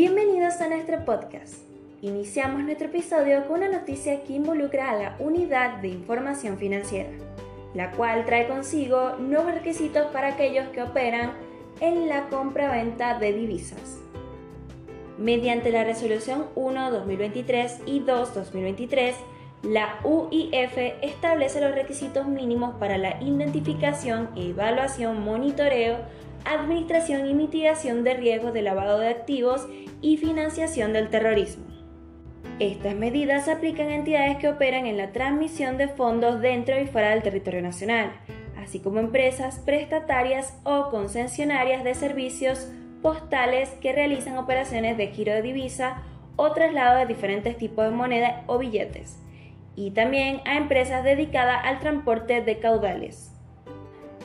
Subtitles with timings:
[0.00, 1.56] Bienvenidos a nuestro podcast.
[2.02, 7.10] Iniciamos nuestro episodio con una noticia que involucra a la Unidad de Información Financiera,
[7.74, 11.32] la cual trae consigo nuevos requisitos para aquellos que operan
[11.80, 13.98] en la compra-venta de divisas.
[15.18, 19.14] Mediante la Resolución 1-2023 y 2-2023,
[19.62, 25.98] la UIF establece los requisitos mínimos para la identificación, evaluación, monitoreo,
[26.44, 29.66] administración y mitigación de riesgos de lavado de activos
[30.00, 31.64] y financiación del terrorismo.
[32.60, 36.86] Estas medidas se aplican a entidades que operan en la transmisión de fondos dentro y
[36.86, 38.12] fuera del territorio nacional,
[38.56, 42.68] así como empresas prestatarias o concesionarias de servicios
[43.02, 46.02] postales que realizan operaciones de giro de divisa
[46.36, 49.18] o traslado de diferentes tipos de moneda o billetes,
[49.78, 53.30] y también a empresas dedicadas al transporte de caudales.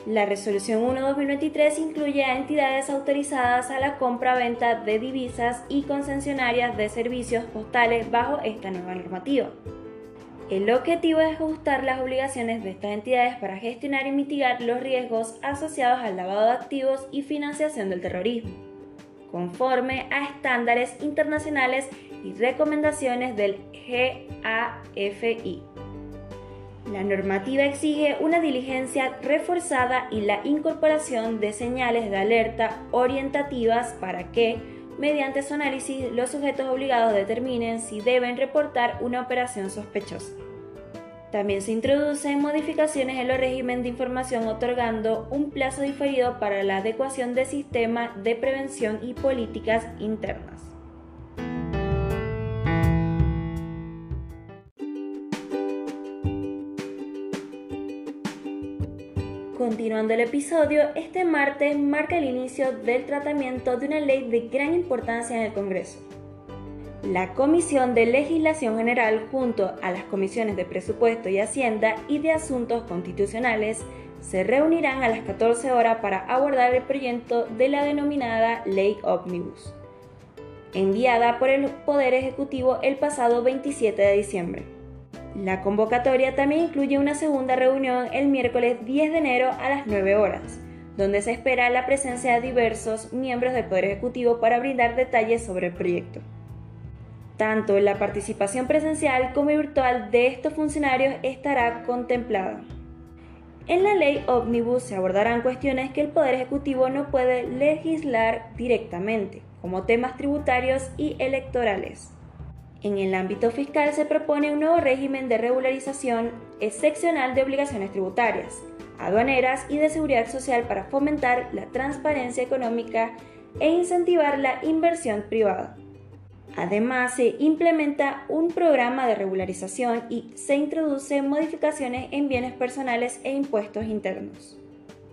[0.04, 6.88] La resolución 1-2023 incluye a entidades autorizadas a la compra-venta de divisas y concesionarias de
[6.88, 9.50] servicios postales bajo esta nueva normativa.
[10.50, 15.38] El objetivo es ajustar las obligaciones de estas entidades para gestionar y mitigar los riesgos
[15.42, 18.50] asociados al lavado de activos y financiación del terrorismo,
[19.34, 21.88] conforme a estándares internacionales
[22.22, 25.60] y recomendaciones del GAFI.
[26.92, 34.30] La normativa exige una diligencia reforzada y la incorporación de señales de alerta orientativas para
[34.30, 34.58] que,
[35.00, 40.43] mediante su análisis, los sujetos obligados determinen si deben reportar una operación sospechosa.
[41.34, 46.76] También se introducen modificaciones en los régimen de información otorgando un plazo diferido para la
[46.76, 50.62] adecuación del sistema de prevención y políticas internas.
[59.58, 64.72] Continuando el episodio, este martes marca el inicio del tratamiento de una ley de gran
[64.72, 65.98] importancia en el Congreso.
[67.12, 72.32] La Comisión de Legislación General junto a las comisiones de Presupuesto y Hacienda y de
[72.32, 73.84] Asuntos Constitucionales
[74.22, 79.74] se reunirán a las 14 horas para abordar el proyecto de la denominada Ley Omnibus,
[80.72, 84.62] enviada por el Poder Ejecutivo el pasado 27 de diciembre.
[85.36, 90.16] La convocatoria también incluye una segunda reunión el miércoles 10 de enero a las 9
[90.16, 90.58] horas,
[90.96, 95.66] donde se espera la presencia de diversos miembros del Poder Ejecutivo para brindar detalles sobre
[95.66, 96.20] el proyecto.
[97.36, 102.60] Tanto la participación presencial como virtual de estos funcionarios estará contemplada.
[103.66, 109.42] En la ley Omnibus se abordarán cuestiones que el Poder Ejecutivo no puede legislar directamente,
[109.62, 112.10] como temas tributarios y electorales.
[112.82, 118.62] En el ámbito fiscal se propone un nuevo régimen de regularización excepcional de obligaciones tributarias,
[118.98, 123.16] aduaneras y de seguridad social para fomentar la transparencia económica
[123.58, 125.78] e incentivar la inversión privada.
[126.56, 133.32] Además, se implementa un programa de regularización y se introducen modificaciones en bienes personales e
[133.32, 134.58] impuestos internos.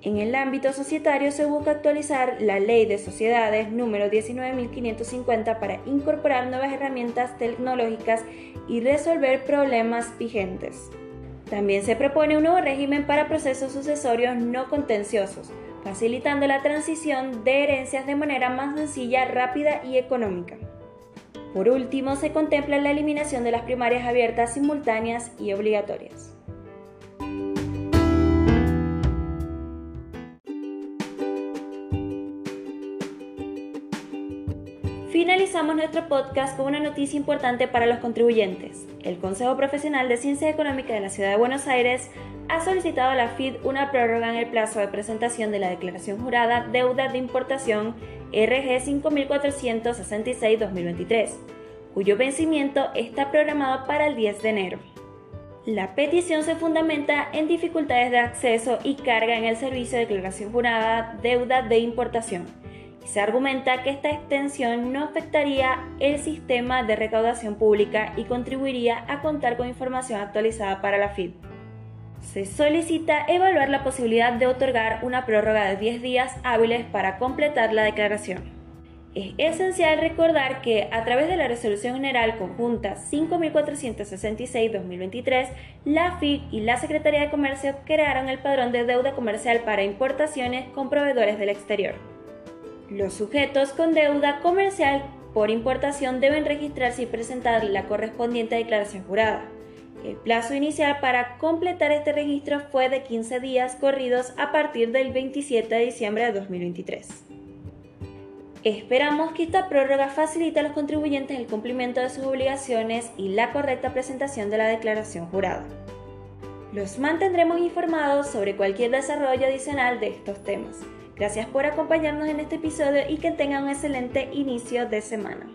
[0.04, 6.48] En el ámbito societario se busca actualizar la Ley de Sociedades número 19.550 para incorporar
[6.48, 8.24] nuevas herramientas tecnológicas
[8.68, 10.90] y resolver problemas vigentes.
[11.52, 15.52] También se propone un nuevo régimen para procesos sucesorios no contenciosos,
[15.84, 20.58] facilitando la transición de herencias de manera más sencilla, rápida y económica.
[21.54, 26.34] Por último, se contempla la eliminación de las primarias abiertas, simultáneas y obligatorias.
[35.12, 38.88] Finalizamos nuestro podcast con una noticia importante para los contribuyentes.
[39.04, 42.10] El Consejo Profesional de Ciencias Económicas de la Ciudad de Buenos Aires
[42.48, 46.18] ha solicitado a la FID una prórroga en el plazo de presentación de la declaración
[46.20, 47.96] jurada Deuda de Importación
[48.32, 51.30] RG 5466-2023,
[51.94, 54.80] cuyo vencimiento está programado para el 10 de enero.
[55.66, 60.52] La petición se fundamenta en dificultades de acceso y carga en el servicio de declaración
[60.52, 62.62] jurada Deuda de Importación
[63.06, 69.22] se argumenta que esta extensión no afectaría el sistema de recaudación pública y contribuiría a
[69.22, 71.32] contar con información actualizada para la FID.
[72.22, 77.74] Se solicita evaluar la posibilidad de otorgar una prórroga de 10 días hábiles para completar
[77.74, 78.62] la declaración.
[79.14, 85.50] Es esencial recordar que a través de la Resolución General Conjunta 5466-2023,
[85.84, 90.70] la FID y la Secretaría de Comercio crearon el padrón de deuda comercial para importaciones
[90.70, 91.96] con proveedores del exterior.
[92.90, 95.04] Los sujetos con deuda comercial
[95.34, 99.44] por importación deben registrarse y presentar la correspondiente declaración jurada.
[100.04, 105.12] El plazo inicial para completar este registro fue de 15 días corridos a partir del
[105.12, 107.08] 27 de diciembre de 2023.
[108.64, 113.52] Esperamos que esta prórroga facilite a los contribuyentes el cumplimiento de sus obligaciones y la
[113.52, 115.66] correcta presentación de la declaración jurada.
[116.72, 120.80] Los mantendremos informados sobre cualquier desarrollo adicional de estos temas.
[121.16, 125.48] Gracias por acompañarnos en este episodio y que tengan un excelente inicio de semana.